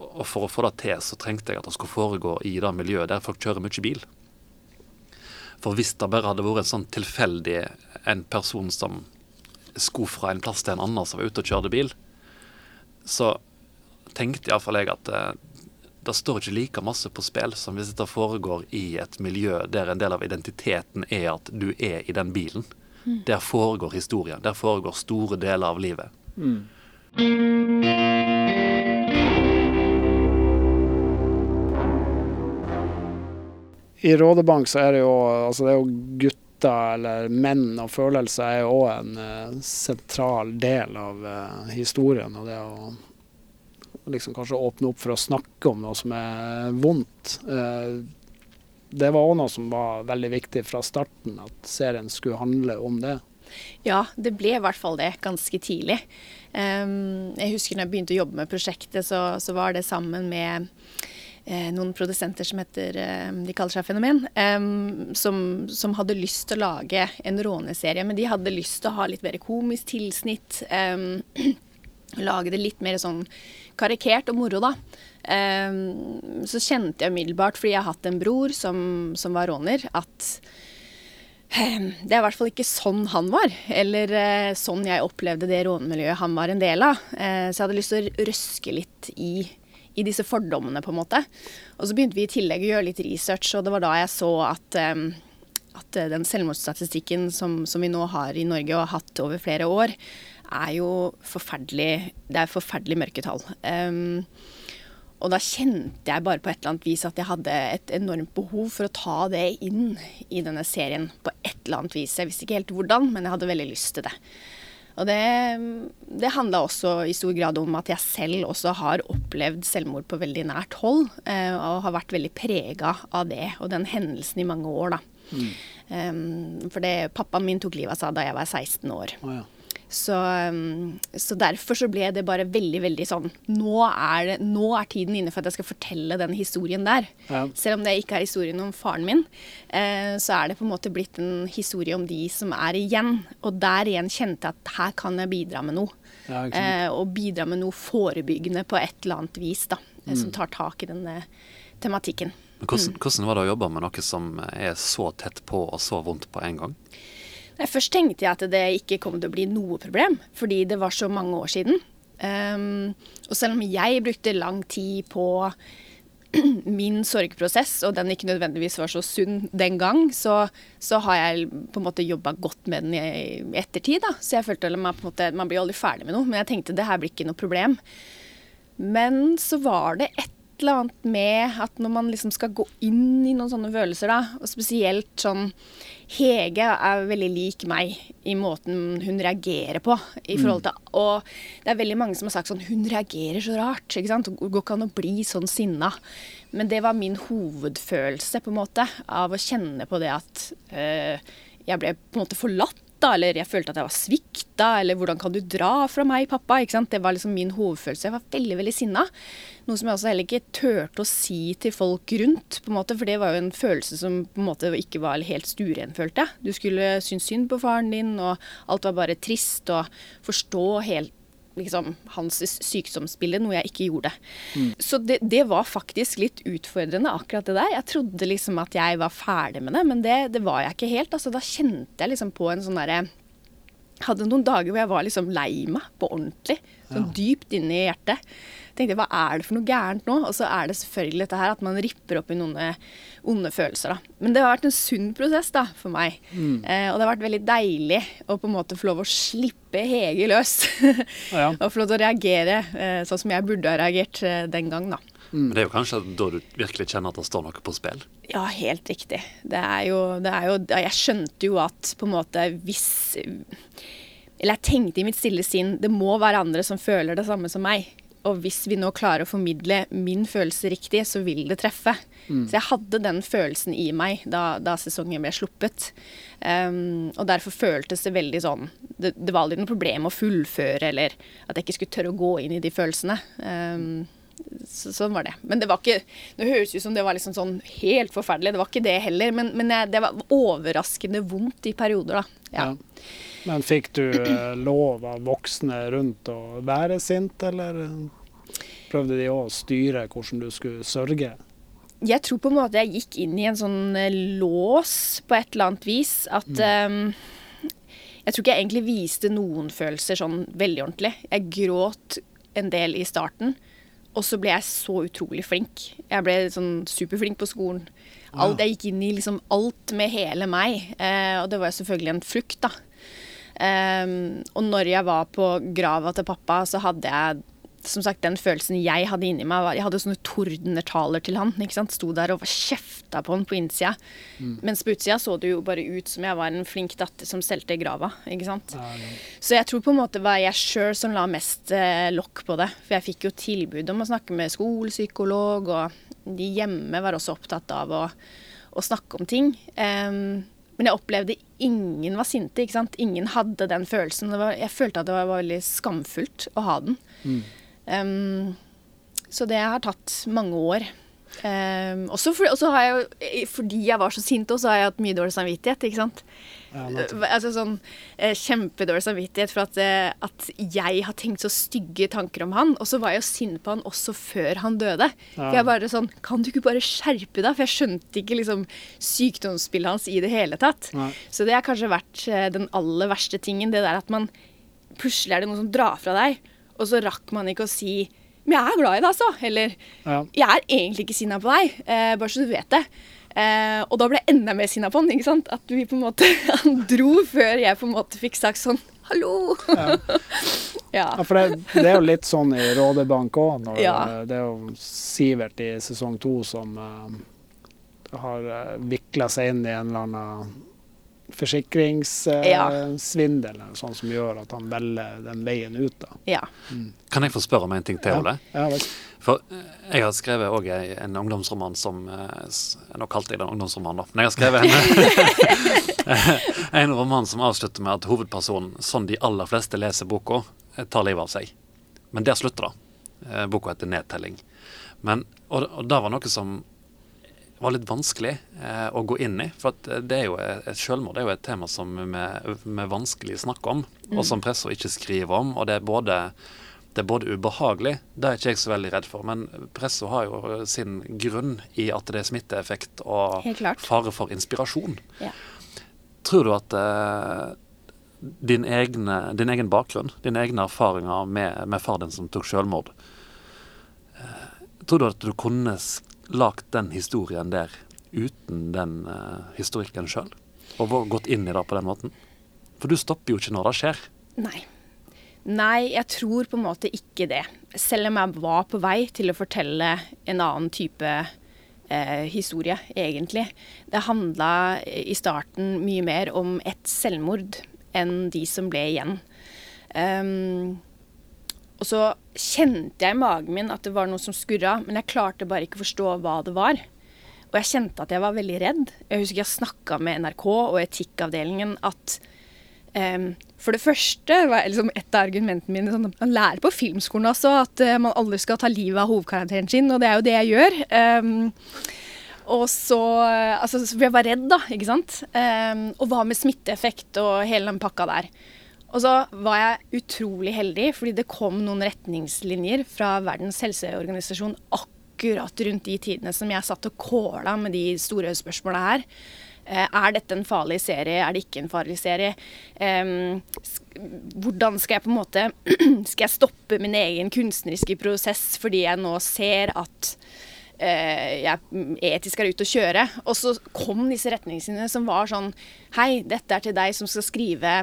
[0.00, 2.72] Og for å få det til, så trengte jeg at det skulle foregå i det
[2.76, 4.02] miljøet der folk kjører mye bil.
[5.60, 7.58] For hvis det bare hadde vært en sånn tilfeldig
[8.08, 9.04] en person som
[9.76, 11.92] skulle fra en plass til en annen som var ute og kjørte bil,
[13.04, 13.34] så
[14.16, 15.32] tenkte iallfall jeg at eh,
[16.00, 19.92] det står ikke like masse på spill som hvis dette foregår i et miljø der
[19.92, 22.64] en del av identiteten er at du er i den bilen.
[23.04, 23.22] Mm.
[23.28, 24.40] Der foregår historien.
[24.42, 26.08] Der foregår store deler av livet.
[26.36, 26.64] Mm.
[34.00, 35.90] I Rådebank så er det jo altså det er jo
[36.24, 42.36] gutter eller menn og følelser er jo òg en uh, sentral del av uh, historien.
[42.36, 42.92] Og det å
[44.10, 47.38] liksom kanskje åpne opp for å snakke om noe som er vondt.
[47.48, 48.02] Uh,
[48.90, 52.98] det var òg noe som var veldig viktig fra starten, at serien skulle handle om
[53.02, 53.18] det.
[53.86, 55.98] Ja, det ble i hvert fall det ganske tidlig.
[56.52, 60.28] Um, jeg husker når jeg begynte å jobbe med prosjektet, så, så var det sammen
[60.30, 60.70] med
[61.74, 64.22] noen produsenter som heter eh, De kaller seg Fenomen.
[64.34, 64.58] Eh,
[65.18, 68.98] som, som, hadde lyst til å lage en råneserie, men de hadde lyst til å
[69.00, 70.62] ha litt mer komisk tilsnitt.
[72.20, 73.22] lage det litt mer sånn
[73.78, 74.72] karikert og moro, da.
[75.22, 78.80] så kjente jeg umiddelbart, fordi jeg har hatt en bror som,
[79.16, 80.26] som var råner, at
[81.50, 85.64] det er i hvert fall ikke sånn han var, eller eh, sånn jeg opplevde det
[85.66, 87.00] rånemiljøet han var en del av.
[87.10, 89.32] Eh, så jeg hadde lyst til å røske litt i
[89.98, 91.22] i disse fordommene, på en måte.
[91.78, 94.12] Og så begynte vi i tillegg å gjøre litt research, og det var da jeg
[94.12, 94.78] så at,
[95.80, 99.68] at den selvmordsstatistikken som, som, vi nå har i Norge og har hatt over flere
[99.70, 99.94] år,
[100.50, 100.88] er jo
[101.22, 103.42] forferdelig Det er forferdelig mørke tall.
[103.62, 104.26] Um,
[105.20, 108.32] og da kjente jeg bare på et eller annet vis at jeg hadde et enormt
[108.36, 109.92] behov for å ta det inn
[110.32, 112.16] i denne serien på et eller annet vis.
[112.16, 114.14] Jeg visste ikke helt hvordan, men jeg hadde veldig lyst til det.
[115.00, 115.20] Og det,
[116.20, 120.18] det handla også i stor grad om at jeg selv også har opplevd selvmord på
[120.20, 124.48] veldig nært hold, eh, og har vært veldig prega av det og den hendelsen i
[124.48, 125.00] mange år, da.
[125.30, 125.50] Mm.
[125.90, 129.14] Um, for det, pappaen min tok livet av seg da jeg var 16 år.
[129.24, 129.59] Oh, ja.
[129.90, 134.68] Så, um, så, derfor så ble det bare veldig, veldig sånn nå er, det, nå
[134.78, 137.08] er, tiden inne for at jeg skal fortelle den historien der.
[137.26, 137.42] Ja.
[137.58, 139.24] Selv om det ikke er historien om faren min,
[139.66, 143.24] eh, så er det på en måte blitt en historie om de som er igjen.
[143.42, 145.96] Og der igjen kjente jeg at her kan jeg bidra med noe.
[146.30, 149.80] Ja, eh, og bidra med noe forebyggende på et eller annet vis, da.
[150.06, 150.14] Mm.
[150.14, 151.18] Som tar tak i denne
[151.82, 152.30] tematikken.
[152.60, 153.00] Hvordan, mm.
[153.00, 156.30] hvordan, var det å jobbe med noe som er så tett på og så vondt
[156.30, 156.78] på en gang?
[157.68, 160.94] Først tenkte jeg at det ikke kom til å bli noe problem, fordi det var
[160.94, 161.80] så mange år siden.
[162.20, 162.92] Um,
[163.30, 165.24] og selv om jeg brukte lang tid på
[166.80, 170.44] min sorgprosess, og den ikke nødvendigvis var så sunn den gang, så,
[170.78, 174.04] så har jeg på en måte jobba godt med den i ettertid.
[174.04, 174.14] Da.
[174.20, 176.42] Så jeg følte at man, på en måte, man blir aldri ferdig med noe, men
[176.42, 177.78] jeg tenkte det her blir ikke noe problem.
[178.80, 183.26] Men så var det et eller annet med at når man liksom skal gå inn
[183.26, 185.50] i noen sånne følelser, da, og spesielt sånn
[186.10, 187.92] Hege er veldig lik meg
[188.26, 189.94] i måten hun reagerer på.
[190.24, 190.88] i forhold til, mm.
[190.98, 191.28] Og
[191.62, 193.86] det er veldig mange som har sagt sånn Hun reagerer så rart.
[193.94, 194.32] ikke sant?
[194.40, 195.92] Går ikke an å bli sånn sinna.
[196.50, 201.30] Men det var min hovedfølelse, på en måte, av å kjenne på det at øh,
[201.68, 204.98] jeg ble på en måte forlatt da, eller jeg følte at jeg var svikta, eller
[205.00, 206.60] hvordan kan du dra fra meg, pappa?
[206.60, 208.06] Det var liksom min hovedfølelse.
[208.08, 209.06] Jeg var veldig, veldig sinna.
[209.68, 212.96] Noe som jeg også heller ikke turte å si til folk rundt, på en måte,
[212.98, 216.26] for det var jo en følelse som på en måte ikke var helt stueren, følte
[216.26, 216.36] jeg.
[216.44, 219.88] Du skulle synes synd på faren din, og alt var bare trist, og
[220.26, 221.16] forstå helt
[221.58, 224.12] liksom, hans sykdomsbilde, noe jeg ikke gjorde.
[224.54, 224.68] Mm.
[224.82, 227.72] Så det, det, var faktisk litt utfordrende, akkurat det der.
[227.76, 230.92] Jeg trodde liksom at jeg var ferdig med det, men det, det var jeg ikke
[230.94, 231.16] helt.
[231.16, 233.02] Altså, da kjente jeg liksom på en sånn derre
[234.00, 236.54] Hadde noen dager hvor jeg var liksom lei meg på ordentlig.
[236.88, 237.10] Sånn ja.
[237.18, 238.30] dypt i hjertet
[238.80, 240.18] tenkte jeg hva er det for noe gærent nå?
[240.26, 242.58] Og så er det selvfølgelig dette her at man ripper opp i noen
[243.28, 244.14] onde følelser, da.
[244.20, 246.18] Men det har vært en sunn prosess da, for meg.
[246.32, 246.62] Mm.
[246.64, 249.84] Eh, og det har vært veldig deilig å på en måte få lov å slippe
[249.86, 250.54] Hege løs.
[251.36, 251.50] ja.
[251.60, 254.72] og få lov til å reagere eh, sånn som jeg burde ha reagert eh, den
[254.72, 255.00] gang, da.
[255.30, 255.52] Mm.
[255.52, 258.02] Det er jo kanskje da du virkelig kjenner at det står noe på spill?
[258.32, 259.20] Ja, helt riktig.
[259.46, 262.88] Det er jo, det er jo Jeg skjønte jo at på en måte hvis
[263.20, 267.50] Eller jeg tenkte i mitt stille sinn det må være andre som føler det samme
[267.52, 267.86] som meg.
[268.28, 271.94] Og hvis vi nå klarer å formidle min følelse riktig, så vil det treffe.
[272.28, 272.44] Mm.
[272.48, 275.90] Så jeg hadde den følelsen i meg da, da sesongen ble sluppet.
[276.40, 280.88] Um, og derfor føltes det veldig sånn det, det, var aldri noe problem å fullføre,
[280.88, 281.12] eller
[281.44, 283.16] at jeg ikke skulle tørre å gå inn i de følelsene.
[283.40, 284.06] Um,
[284.68, 285.34] så, sånn var det.
[285.42, 286.00] Men det var ikke
[286.36, 288.54] Det høres ut som det var liksom sånn helt forferdelig.
[288.54, 289.34] Det var ikke det heller.
[289.36, 292.46] Men, men jeg, det var overraskende vondt i perioder, da.
[292.50, 292.70] Ja.
[292.70, 293.04] ja.
[293.48, 297.78] Men fikk du eh, lov av voksne rundt å være sint, eller
[298.90, 301.34] prøvde de å styre hvordan du skulle sørge?
[302.00, 305.52] Jeg tror på en måte jeg gikk inn i en sånn eh, lås på et
[305.52, 306.14] eller annet vis.
[306.32, 306.92] At mm.
[306.92, 307.70] um,
[308.24, 311.12] Jeg tror ikke jeg egentlig viste noen følelser sånn veldig ordentlig.
[311.28, 312.20] Jeg gråt
[312.60, 313.54] en del i starten.
[314.16, 315.84] Og så ble jeg så utrolig flink.
[316.10, 317.84] Jeg ble sånn superflink på skolen.
[318.30, 320.94] Alt, jeg gikk inn i liksom alt med hele meg.
[320.96, 322.72] Eh, og det var selvfølgelig en frukt, da.
[323.60, 327.42] Um, og når jeg var på grava til pappa, så hadde jeg
[327.86, 331.52] som sagt, den følelsen jeg hadde inni meg Jeg hadde sånne tordenertaler til han.
[331.56, 331.94] ikke sant?
[331.94, 333.94] Sto der og kjefta på han på innsida.
[334.38, 334.58] Mm.
[334.66, 337.42] Mens på utsida så det jo bare ut som jeg var en flink datter som
[337.44, 338.12] stelte grava.
[338.28, 338.76] ikke sant?
[338.76, 339.14] Ja, ja.
[339.40, 342.58] Så jeg tror på en måte var jeg sjøl som la mest eh, lokk på
[342.60, 342.68] det.
[342.84, 347.38] For jeg fikk jo tilbud om å snakke med skolepsykolog, og de hjemme var også
[347.38, 348.06] opptatt av å,
[348.76, 349.54] å snakke om ting.
[349.76, 350.44] Um,
[350.80, 352.62] men jeg opplevde ingen var sinte.
[352.62, 352.94] ikke sant?
[352.96, 354.32] Ingen hadde den følelsen.
[354.32, 356.96] Var, jeg følte at det var, var, veldig skamfullt å ha den.
[357.20, 357.42] Mm.
[357.84, 360.86] Um, så det har tatt mange år.
[361.40, 365.04] Um, for, også har jeg jo, fordi jeg var så sint også, har jeg hatt
[365.04, 365.86] mye dårlig samvittighet.
[365.86, 366.24] ikke sant?
[366.70, 366.84] Ja,
[367.26, 367.72] altså sånn
[368.14, 372.74] eh, Kjempedårlig samvittighet for at, eh, at, jeg har tenkt så stygge tanker om han.
[372.78, 375.10] Og så var jeg jo sint på han også før han døde.
[375.38, 375.50] Ja.
[375.56, 377.56] Jeg bare sånn Kan du ikke bare skjerpe deg?
[377.56, 378.66] For jeg skjønte ikke liksom
[379.02, 380.92] sykdomsbildet hans i det hele tatt.
[380.96, 381.10] Nei.
[381.32, 383.74] Så det har kanskje vært eh, den aller verste tingen.
[383.74, 384.30] Det der at man
[385.00, 386.40] Plutselig er det noen som drar fra deg,
[386.74, 388.10] og så rakk man ikke å si
[388.50, 389.30] men jeg er glad i deg, altså.
[389.46, 390.20] Eller ja.
[390.34, 392.82] jeg er egentlig ikke sinna på deg, eh, bare så du vet det.
[393.38, 395.10] Eh, og da ble jeg enda mer sinna på han.
[395.14, 395.50] ikke sant?
[395.54, 396.26] At vi på en måte,
[396.64, 399.54] Han dro før jeg på en måte fikk sagt sånn Hallo!
[399.70, 399.86] Ja,
[400.98, 401.06] ja.
[401.18, 403.70] ja for det, det, er jo litt sånn i Rådebank òg.
[403.70, 407.06] Det er jo Sivert i sesong to som uh,
[408.18, 410.52] har eh, vikla seg inn i en eller annen
[411.36, 415.94] forsikringssvindel, eller sånn som gjør at han velger den veien ut.
[415.98, 416.06] da.
[416.24, 416.48] Ja.
[416.70, 416.92] Mm.
[417.10, 418.38] Kan jeg få spørre om en ting til, Ole?
[418.52, 418.78] Ja, ja,
[419.20, 419.56] For eh,
[419.92, 422.44] jeg har skrevet òg en ungdomsroman som eh,
[422.96, 424.04] Nå kalte jeg den ungdomsroman, da.
[424.12, 424.70] Men jeg har skrevet en,
[426.82, 430.36] en roman som avslutter med at hovedpersonen, sånn de aller fleste leser boka,
[430.76, 431.44] eh, tar livet av seg.
[432.10, 432.72] Men der slutter det.
[433.30, 434.40] Eh, boka heter 'Nedtelling'.
[435.00, 436.62] Men, og, og det var noe som
[437.60, 439.50] var litt vanskelig eh, å gå inn i.
[439.60, 443.74] For det er jo et selvmord det er jo et tema som vi vanskelig snakker
[443.74, 444.16] om, mm.
[444.16, 445.52] og som pressa ikke skriver om.
[445.60, 446.18] Og det er, både,
[446.96, 449.44] det er både ubehagelig, det er ikke jeg så veldig redd for, men
[449.76, 453.44] pressa har jo sin grunn i at det er smitteeffekt og
[453.84, 454.96] fare for inspirasjon.
[455.20, 455.34] Ja.
[456.24, 457.46] Tror du at eh,
[458.20, 462.88] din, egne, din, egen bakgrunn, dine egne erfaringer med, med far din som tok selvmord,
[464.16, 464.46] eh,
[464.88, 465.76] tror du at du kunne
[466.30, 467.72] lagt den historien der
[468.10, 470.30] uten den uh, historikken sjøl?
[470.80, 472.14] Og gått inn i det på den måten?
[472.80, 474.04] For du stopper jo ikke når det skjer.
[474.40, 474.62] Nei.
[475.48, 477.42] Nei, jeg tror på en måte ikke det.
[477.78, 479.94] Selv om jeg var på vei til å fortelle
[480.28, 483.46] en annen type eh, historie, egentlig.
[483.90, 484.52] Det handla
[484.84, 487.62] i starten mye mer om et selvmord
[487.96, 489.16] enn de som ble igjen.
[489.96, 490.78] Um,
[491.80, 492.00] og så
[492.36, 495.64] kjente jeg i magen min at det var noe som skurra, men jeg klarte bare
[495.64, 496.82] ikke å forstå hva det var.
[497.50, 498.90] Og jeg kjente at jeg var veldig redd.
[499.08, 502.18] Jeg husker jeg snakka med NRK og etikkavdelingen at
[502.94, 507.28] um, For det første var liksom et av argumentene mine sånn man lærer på filmskolen
[507.32, 510.26] altså at uh, man aldri skal ta livet av hovedkarakteren sin, og det er jo
[510.28, 510.78] det jeg gjør.
[511.24, 511.34] Um,
[512.50, 513.00] og så
[513.60, 515.20] Altså, jeg var redd, da, ikke sant.
[515.32, 518.30] Um, og hva med smitteeffekt og hele den pakka der.
[518.90, 525.62] Og så var jeg utrolig heldig, fordi det kom noen retningslinjer fra Verdens helseorganisasjon akkurat
[525.66, 529.06] rundt de tidene som jeg satt og kåla med de store spørsmåla her.
[529.70, 531.20] Eh, er dette en farlig serie?
[531.22, 532.34] Er det ikke en farlig serie?
[532.80, 533.38] Um,
[534.42, 535.42] hvordan skal jeg på en måte
[536.10, 540.12] Skal jeg stoppe min egen kunstneriske prosess fordi jeg nå ser at
[540.80, 541.60] uh, jeg
[542.10, 543.06] etisk er ute å kjøre?
[543.26, 545.52] Og så kom disse retningslinjene som var sånn
[545.94, 547.74] Hei, dette er til deg som skal skrive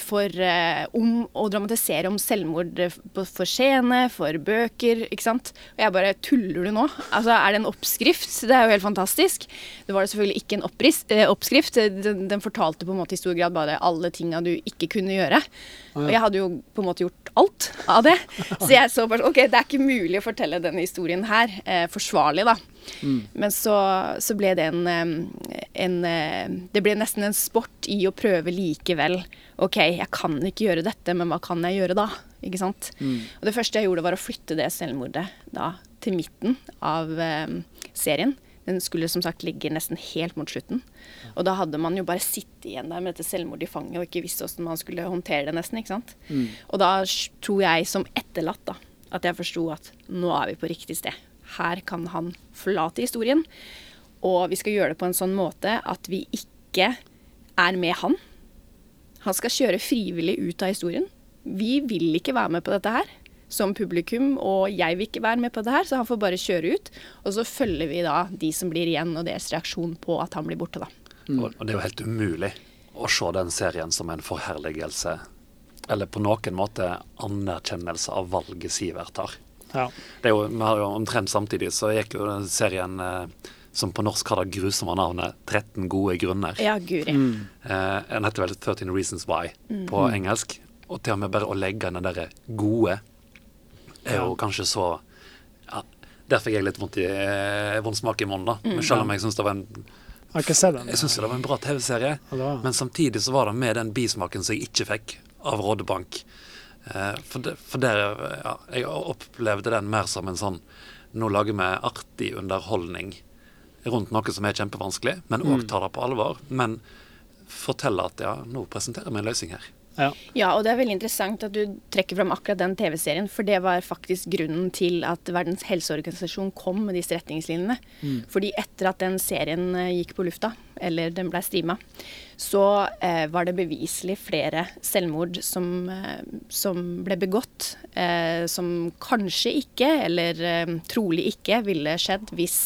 [0.00, 2.80] for, uh, om å dramatisere om selvmord
[3.14, 5.52] for scene, for bøker, ikke sant.
[5.76, 6.86] Og jeg bare Tuller du nå?
[7.14, 8.28] Altså, er det en oppskrift?
[8.48, 9.46] Det er jo helt fantastisk.
[9.86, 11.78] Det var det selvfølgelig ikke en oppris, eh, oppskrift.
[12.02, 15.16] Den, den, fortalte på en måte i stor grad bare alle tinga du ikke kunne
[15.16, 15.40] gjøre.
[15.96, 18.16] Og jeg hadde jo på en måte gjort alt av det.
[18.58, 21.86] Så jeg så bare OK, det er ikke mulig å fortelle denne historien her eh,
[21.92, 22.56] forsvarlig, da.
[23.02, 23.18] Mm.
[23.34, 23.74] Men så,
[24.22, 25.96] så, ble det en, en,
[26.72, 29.18] Det ble nesten en sport i å prøve likevel.
[29.62, 32.08] OK, jeg kan ikke gjøre dette, men hva kan jeg gjøre da?
[32.46, 32.92] Ikke sant?
[33.00, 33.20] Mm.
[33.40, 37.62] Og det første jeg gjorde, var å flytte det selvmordet da til midten av um,
[37.96, 38.36] serien.
[38.66, 40.80] Den skulle som sagt ligge nesten helt mot slutten.
[41.36, 44.08] Og da hadde man jo bare sittet igjen der med dette selvmordet i fanget og
[44.08, 45.78] ikke visst hvordan man skulle håndtere det, nesten.
[45.78, 46.16] ikke sant?
[46.26, 46.48] Mm.
[46.72, 46.90] Og da
[47.46, 48.74] tror jeg som etterlatt da,
[49.14, 51.14] at jeg forsto at nå er vi på riktig sted.
[51.56, 53.44] Her kan han forlate historien.
[54.26, 56.94] Og vi skal gjøre det på en sånn måte at vi ikke
[57.56, 58.16] er med han.
[59.26, 61.06] Han skal kjøre frivillig ut av historien.
[61.46, 63.08] Vi vil ikke være med på dette her
[63.48, 66.40] som publikum, og jeg vil ikke være med på det her, så han får bare
[66.40, 66.90] kjøre ut.
[67.24, 70.48] Og så følger vi da de som blir igjen, og deres reaksjon på at han
[70.48, 70.90] blir borte, da.
[71.28, 71.42] Mm.
[71.46, 72.52] Og det er jo helt umulig
[72.96, 75.16] å se den serien som en forherligelse,
[75.92, 76.90] eller på noen måte
[77.22, 79.36] anerkjennelse av valget Sivert tar.
[79.72, 79.90] Ja.
[80.22, 83.92] Det er jo, vi har jo Omtrent samtidig så gikk jo den serien eh, som
[83.92, 86.56] på norsk har det grusomme navnet 13 gode grunner.
[86.62, 87.12] Ja, guri.
[87.12, 87.48] Mm.
[87.62, 89.84] Eh, den heter vel 13 Reasons Why mm.
[89.90, 90.56] på engelsk.
[90.86, 93.00] Og til og med bare å legge inn den derre gode
[94.06, 94.86] er jo kanskje så
[95.66, 95.82] ja,
[96.30, 98.58] Der fikk jeg litt vondt, i, eh, vond smak i munnen, da.
[98.64, 99.66] Men selv om jeg syns det var en
[100.36, 100.88] jeg har ikke sett den.
[100.90, 102.16] Jeg syns det var en bra TV-serie,
[102.60, 105.14] men samtidig så var det med den bismaken som jeg ikke fikk
[105.48, 106.18] av Rådebank.
[106.94, 108.02] Eh, for, det, for der,
[108.44, 110.60] ja, jeg opplevde den mer som en sånn
[111.16, 113.14] Nå lager vi artig underholdning
[113.88, 115.66] rundt noe som er kjempevanskelig, men òg mm.
[115.70, 116.40] tar det på alvor.
[116.48, 116.74] Men
[117.48, 119.68] forteller at ja, nå presenterer vi en løsning her.
[119.96, 120.10] Ja.
[120.36, 120.50] ja.
[120.54, 123.84] og det er veldig interessant at du trekker fram akkurat den TV-serien, for det var
[123.84, 127.78] faktisk grunnen til at Verdens helseorganisasjon kom med disse retningslinjene.
[128.02, 128.20] Mm.
[128.32, 131.78] Fordi etter at den serien eh, gikk på lufta, eller den ble streama,
[132.36, 132.64] så
[133.00, 139.90] eh, var det beviselig flere selvmord som, eh, som ble begått, eh, som kanskje ikke,
[140.10, 142.60] eller eh, trolig ikke, ville skjedd hvis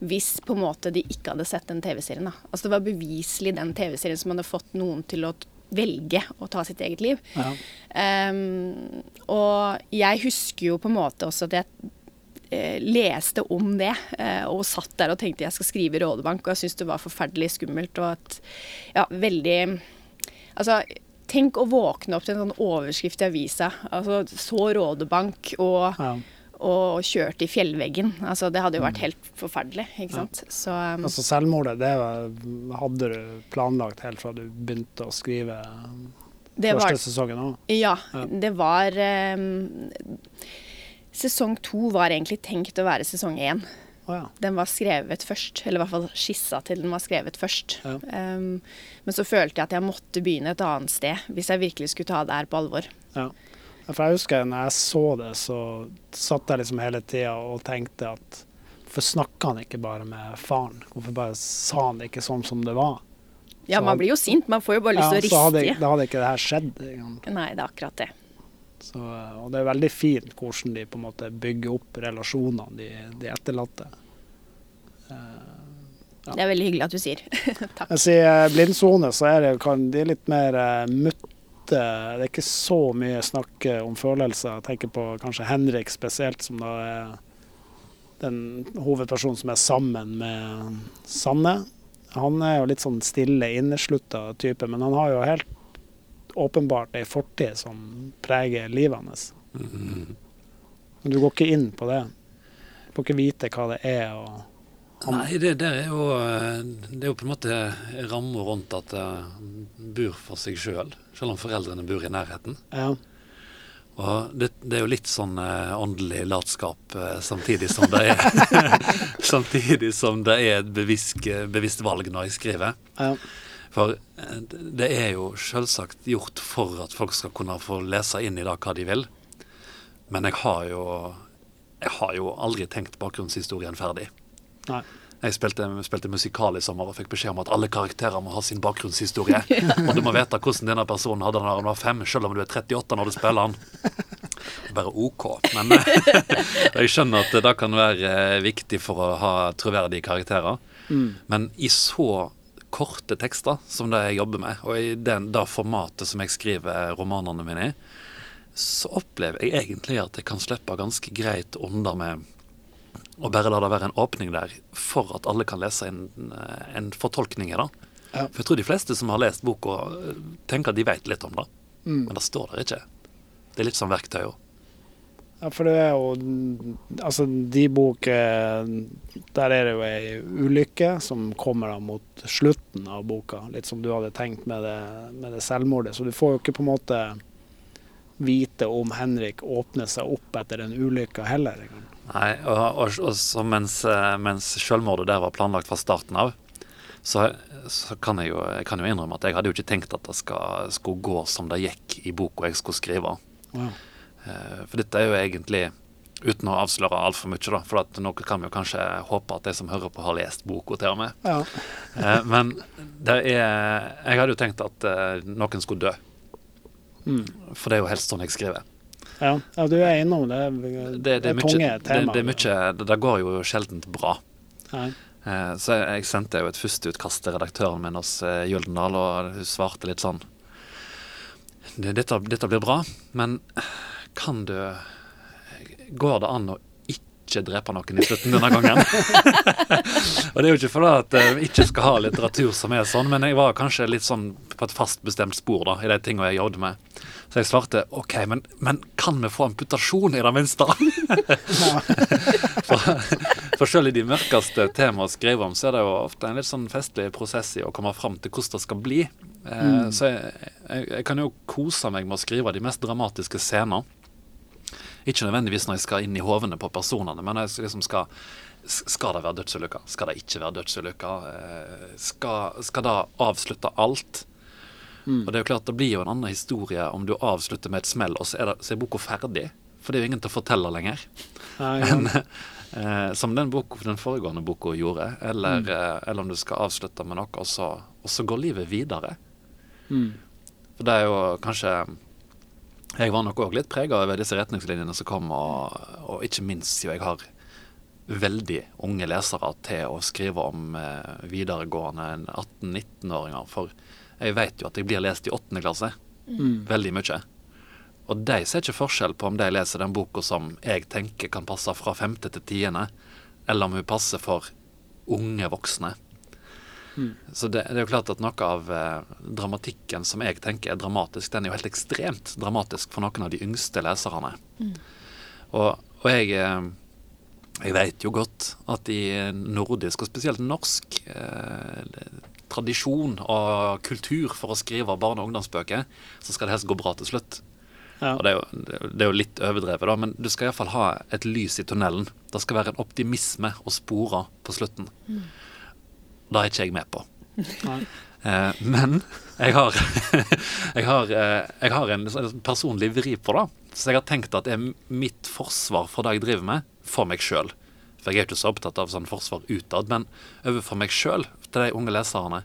[0.00, 2.30] hvis på en måte de ikke hadde sett den TV-serien.
[2.30, 5.34] Altså Det var beviselig den TV-serien som hadde fått noen til å
[5.74, 7.20] velge å ta sitt eget liv.
[7.36, 7.52] Ja.
[8.30, 11.90] Um, og jeg husker jo på en måte også at jeg
[12.50, 16.42] eh, leste om det, eh, og satt der og tenkte jeg skal skrive i Rådebank,
[16.44, 18.40] og jeg syntes det var forferdelig skummelt og at
[18.96, 19.60] Ja, veldig
[20.60, 20.80] Altså,
[21.30, 23.70] tenk å våkne opp til en sånn overskrift i avisa.
[23.94, 26.10] Altså, så Rådebank og ja
[26.60, 28.12] og kjørt i fjellveggen.
[28.20, 30.42] Altså, det hadde jo vært helt forferdelig, ikke sant.
[30.52, 31.92] Så um, Altså selvmordet, det
[32.80, 35.60] hadde du planlagt helt fra du begynte å skrive
[36.60, 37.54] det første var, sesongen òg?
[37.72, 38.24] ja, Ja.
[38.28, 38.96] det var
[39.40, 39.90] um,
[41.20, 43.62] Sesong to var egentlig tenkt å være sesong én.
[44.06, 44.26] Oh, ja.
[44.42, 47.78] Den var skrevet først, eller i hvert fall skissa til den var skrevet først.
[47.84, 47.96] Ja.
[48.36, 48.60] Um,
[49.06, 52.10] men så følte jeg at jeg måtte begynne et annet sted, hvis jeg virkelig skulle
[52.12, 52.88] ta det her på alvor.
[53.16, 53.28] Ja.
[53.90, 55.58] For jeg husker når jeg så det, så
[56.14, 58.40] satt jeg liksom hele tida og tenkte at
[58.84, 60.82] hvorfor snakka han ikke bare med faren?
[60.92, 62.98] Hvorfor bare sa han det ikke sånn som det var?
[63.70, 65.60] Ja, Så man blir jo sint, man får jo bare lyst til å så hadde,
[65.62, 65.80] riste i.
[65.82, 66.70] da hadde ikke det her skjedd.
[66.90, 67.34] ikke?
[67.36, 68.08] Nei, det er akkurat det.
[68.80, 69.00] Så,
[69.42, 72.88] og det er veldig fint hvordan de på en måte bygger opp relasjonene, de,
[73.20, 73.86] de etterlatte.
[75.10, 76.34] Ja.
[76.34, 77.22] Det er veldig hyggelig at du sier.
[77.78, 77.92] Takk.
[77.94, 80.84] Jeg sier blindsone, så er det, kan, de er litt mer uh,
[81.70, 82.18] mutte.
[82.18, 84.58] Det er ikke så mye snakk eh, om følelser.
[84.58, 87.18] Jeg tenker på kanskje Henrik spesielt, som da er
[88.20, 91.64] den hovedpersonen som er sammen med Sanne.
[92.12, 95.46] Han er jo litt sånn stille, inneslutta type, men han har jo helt
[96.34, 99.32] åpenbart ei fortid som preger livet hans.
[99.54, 100.16] Mm.
[101.02, 102.04] Men du går ikke inn på det.
[102.88, 104.14] Du får ikke vite hva det er.
[104.14, 104.49] og
[105.08, 106.58] Nei, det, det, er jo, eh,
[106.90, 107.60] det er jo på en måte
[108.10, 109.04] rammer rundt at det
[109.96, 112.58] bor for seg sjøl, selv, selv om foreldrene bor i nærheten.
[112.76, 112.90] ja,
[114.00, 118.76] Og det, det er jo litt sånn eh, åndelig latskap eh, samtidig som det er
[119.32, 121.16] Samtidig som det er et bevisst,
[121.48, 122.76] bevisst valg når jeg skriver.
[123.00, 123.14] ja,
[123.72, 123.96] For
[124.50, 128.56] det er jo selvsagt gjort for at folk skal kunne få lese inn i det
[128.60, 129.08] hva de vil.
[130.10, 130.84] Men jeg har jo,
[131.80, 134.10] jeg har jo aldri tenkt bakgrunnshistorien ferdig.
[134.70, 134.82] Nei.
[135.20, 138.40] Jeg spilte, spilte musikal i sommer og fikk beskjed om at alle karakterer må ha
[138.44, 139.42] sin bakgrunnshistorie.
[139.88, 142.36] Og du må vite hvordan denne personen hadde det da han var fem, selv om
[142.36, 143.56] du er 38 når du spiller han.
[144.78, 145.26] Bare OK.
[145.58, 145.76] Men
[146.78, 150.56] jeg skjønner at det kan være eh, viktig for å ha troverdige karakterer.
[150.88, 151.08] Mm.
[151.28, 152.30] Men i så
[152.72, 156.94] korte tekster som det jeg jobber med, og i den, det formatet som jeg skriver
[156.96, 157.72] romanene mine i,
[158.56, 162.28] så opplever jeg egentlig at jeg kan slippe ganske greit under med
[163.20, 166.32] å bare la det være en åpning der for at alle kan lese en,
[166.74, 167.68] en fortolkning i det.
[168.12, 168.26] Ja.
[168.26, 169.82] For jeg tror de fleste som har lest boka,
[170.50, 171.46] tenker at de vet litt om det.
[171.84, 172.04] Mm.
[172.08, 172.80] Men det står der ikke.
[173.54, 174.38] Det er litt som verktøy òg.
[175.40, 176.10] Ja, for det er jo
[177.00, 178.72] Altså, de bok eh,
[179.32, 183.46] Der er det jo ei ulykke som kommer da mot slutten av boka.
[183.54, 184.78] Litt som du hadde tenkt med det,
[185.16, 185.96] med det selvmordet.
[185.96, 187.00] Så du får jo ikke på en måte
[188.20, 191.64] vite om Henrik åpner seg opp etter den ulykka heller.
[191.70, 191.99] sant?
[192.10, 196.32] Nei, og, og, og mens, eh, mens selvmordet der var planlagt fra starten av,
[197.06, 197.28] så,
[197.70, 200.02] så kan jeg jo jeg kan jo innrømme at jeg hadde jo ikke tenkt at
[200.08, 203.14] det skal, skulle gå som det gikk i boka jeg skulle skrive.
[203.54, 203.68] Ja.
[204.26, 205.68] Eh, For dette er jo egentlig
[206.20, 207.62] Uten å avsløre altfor mye, da.
[207.64, 210.42] For at noe kan vi jo kanskje håpe at de som hører på, har lest
[210.44, 211.14] boka til og med.
[211.24, 211.38] Ja.
[211.96, 212.50] Eh, Men
[213.08, 214.84] er Jeg hadde jo tenkt at
[215.24, 215.94] noen skulle dø.
[217.06, 217.24] Mm.
[217.56, 218.68] For det er jo helst sånn jeg skriver.
[219.20, 219.34] Ja.
[219.56, 220.40] ja, du er innom det.
[220.50, 220.72] Det,
[221.04, 222.14] Det, det, er tunge det, temaer.
[222.16, 224.16] det, mye, det, det går jo sjeldent bra.
[224.72, 224.88] Nei.
[225.24, 229.34] Eh, Så jeg, jeg sendte jo et førsteutkast til redaktøren min hos eh, Gyldendal, og
[229.36, 230.22] hun svarte litt sånn
[231.76, 232.80] dette, dette blir bra,
[233.12, 233.38] men
[234.18, 234.56] kan du
[235.90, 236.56] Går det an å
[237.30, 238.82] ikke drepe noen i slutten denne gangen?
[240.34, 242.84] og det er jo ikke fordi at jeg vi ikke skal ha litteratur som er
[242.88, 245.98] sånn, men jeg var kanskje litt sånn på et fast bestemt spor da, i de
[246.04, 247.00] tingene jeg jobbet med.
[247.30, 250.66] Så jeg svarte OK, men, men kan vi få amputasjon i det minste?
[252.66, 252.80] for,
[253.58, 256.38] for selv i de mørkeste temaene å skrive om, så er det jo ofte en
[256.40, 259.00] litt sånn festlig prosess i å komme fram til hvordan det skal bli.
[259.46, 260.34] Eh, Så jeg,
[260.66, 263.86] jeg, jeg kan jo kose meg med å skrive de mest dramatiske scener.
[265.10, 268.06] Ikke nødvendigvis når jeg skal inn i hovene på personene, men jeg liksom skal
[268.70, 269.86] Skal det være dødsulykker?
[269.88, 271.28] Skal det ikke være dødsulykker?
[271.30, 272.96] Eh, Skal, skal det
[273.26, 274.26] avslutte alt?
[275.26, 277.82] Og det er jo klart, det blir jo en annen historie om du avslutter med
[277.82, 279.46] et smell, og så er, det, så er boka ferdig.
[279.80, 281.00] For det er jo ingen til å fortelle lenger.
[281.58, 281.96] Nei, ja.
[281.96, 282.10] Men,
[282.76, 285.08] eh, som den, bok, den foregående boka gjorde.
[285.24, 288.68] Eller, eh, eller om du skal avslutte med noe, og så, og så går livet
[288.70, 289.16] videre.
[289.88, 290.12] Mm.
[290.76, 291.74] For det er jo kanskje
[292.98, 295.76] Jeg var nok òg litt prega over disse retningslinjene som kom, og,
[296.10, 297.22] og ikke minst jo jeg har
[298.10, 303.46] veldig unge lesere til å skrive om eh, videregående 18-19-åringer.
[303.50, 303.70] For
[304.18, 305.92] jeg vet jo at jeg blir lest i åttende klasse.
[306.26, 306.66] Mm.
[306.66, 307.20] Veldig mye.
[308.10, 311.46] Og de ser ikke forskjell på om de leser den boka som jeg tenker kan
[311.46, 312.88] passe fra femte til tiende,
[313.46, 314.50] eller om hun passer for
[315.10, 315.94] unge voksne.
[317.00, 317.10] Mm.
[317.32, 320.80] Så det, det er jo klart at noe av eh, dramatikken som jeg tenker er
[320.80, 324.34] dramatisk, den er jo helt ekstremt dramatisk for noen av de yngste leserne.
[325.56, 325.70] Og,
[326.00, 326.70] Og jeg, eh,
[327.60, 329.02] jeg vet jo godt at i
[329.36, 332.06] nordisk, og spesielt norsk, eh,
[332.50, 335.84] tradisjon og kultur for å skrive barne- og ungdomsbøker,
[336.20, 337.42] så skal det helst gå bra til slutt.
[338.00, 338.14] Ja.
[338.16, 340.86] Og det er, jo, det er jo litt overdrevet, da, men du skal iallfall ha
[341.12, 342.08] et lys i tunnelen.
[342.32, 344.88] Det skal være en optimisme å spore på slutten.
[346.30, 347.04] Det er ikke jeg med på.
[348.22, 349.00] Eh, men
[349.40, 349.76] jeg har,
[350.76, 353.46] jeg, har, eh, jeg har en sånn personlig vri på det.
[353.74, 357.08] Så jeg har tenkt at det er mitt forsvar for det jeg driver med, for
[357.08, 357.52] meg sjøl.
[358.00, 360.06] For jeg er ikke så opptatt av sånn forsvar utad, men
[360.48, 362.42] overfor meg sjøl, til de unge leserne,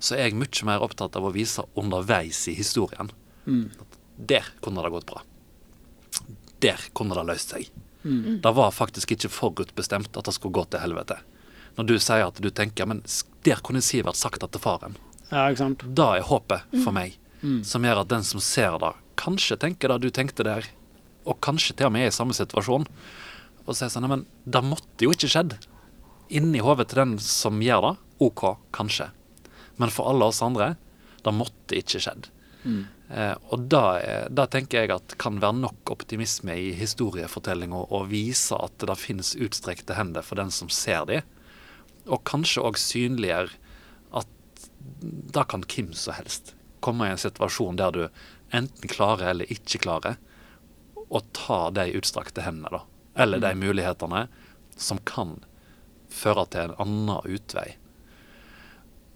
[0.00, 3.12] så er jeg mye mer opptatt av å vise underveis i historien.
[3.80, 3.98] At
[4.30, 5.22] der kunne det gått bra.
[6.60, 7.68] Der kunne det løst seg.
[8.40, 11.18] Det var faktisk ikke forutbestemt at det skulle gå til helvete.
[11.80, 13.00] Når du sier at du tenker men
[13.46, 14.98] der kunne Sivert sagt det til faren.
[15.30, 15.84] ja, ikke sant.
[15.96, 17.14] Det er håpet for meg,
[17.64, 20.66] som gjør at den som ser det, kanskje tenker det du tenkte der,
[21.24, 22.84] og kanskje til og med er i samme situasjon,
[23.64, 25.56] og sier sånn men det måtte jo ikke skjedd.
[26.28, 28.44] Inni hodet til den som gjør det, OK,
[28.76, 29.08] kanskje.
[29.80, 30.74] Men for alle oss andre,
[31.24, 32.28] det måtte ikke skjedd.
[33.10, 33.84] Eh, og da,
[34.28, 38.98] da tenker jeg at kan være nok optimisme i historiefortelling og, og vise at det
[39.00, 41.22] finnes utstrekte hender for den som ser de,
[42.10, 43.52] og kanskje òg synliggjør
[44.20, 44.66] at
[45.34, 46.54] da kan hvem som helst
[46.84, 48.02] komme i en situasjon der du
[48.56, 50.18] enten klarer eller ikke klarer
[51.10, 52.82] å ta de utstrakte hendene, da.
[53.22, 54.26] Eller de mulighetene
[54.78, 55.38] som kan
[56.10, 57.74] føre til en annen utvei.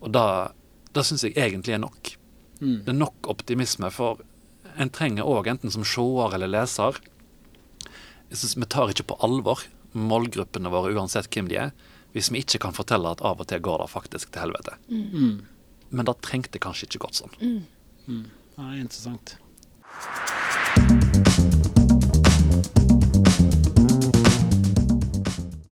[0.03, 0.53] Og da,
[0.95, 2.15] da syns jeg egentlig er nok.
[2.61, 4.23] Det er nok optimisme, for
[4.79, 6.99] en trenger òg, enten som seer eller leser
[8.31, 9.63] Jeg syns Vi tar ikke på alvor
[9.95, 11.75] målgruppene våre, uansett hvem de er,
[12.15, 14.79] hvis vi ikke kan fortelle at av og til går det faktisk til helvete.
[15.91, 17.35] Men det trengte kanskje ikke gått sånn.
[18.55, 19.39] Ja, interessant.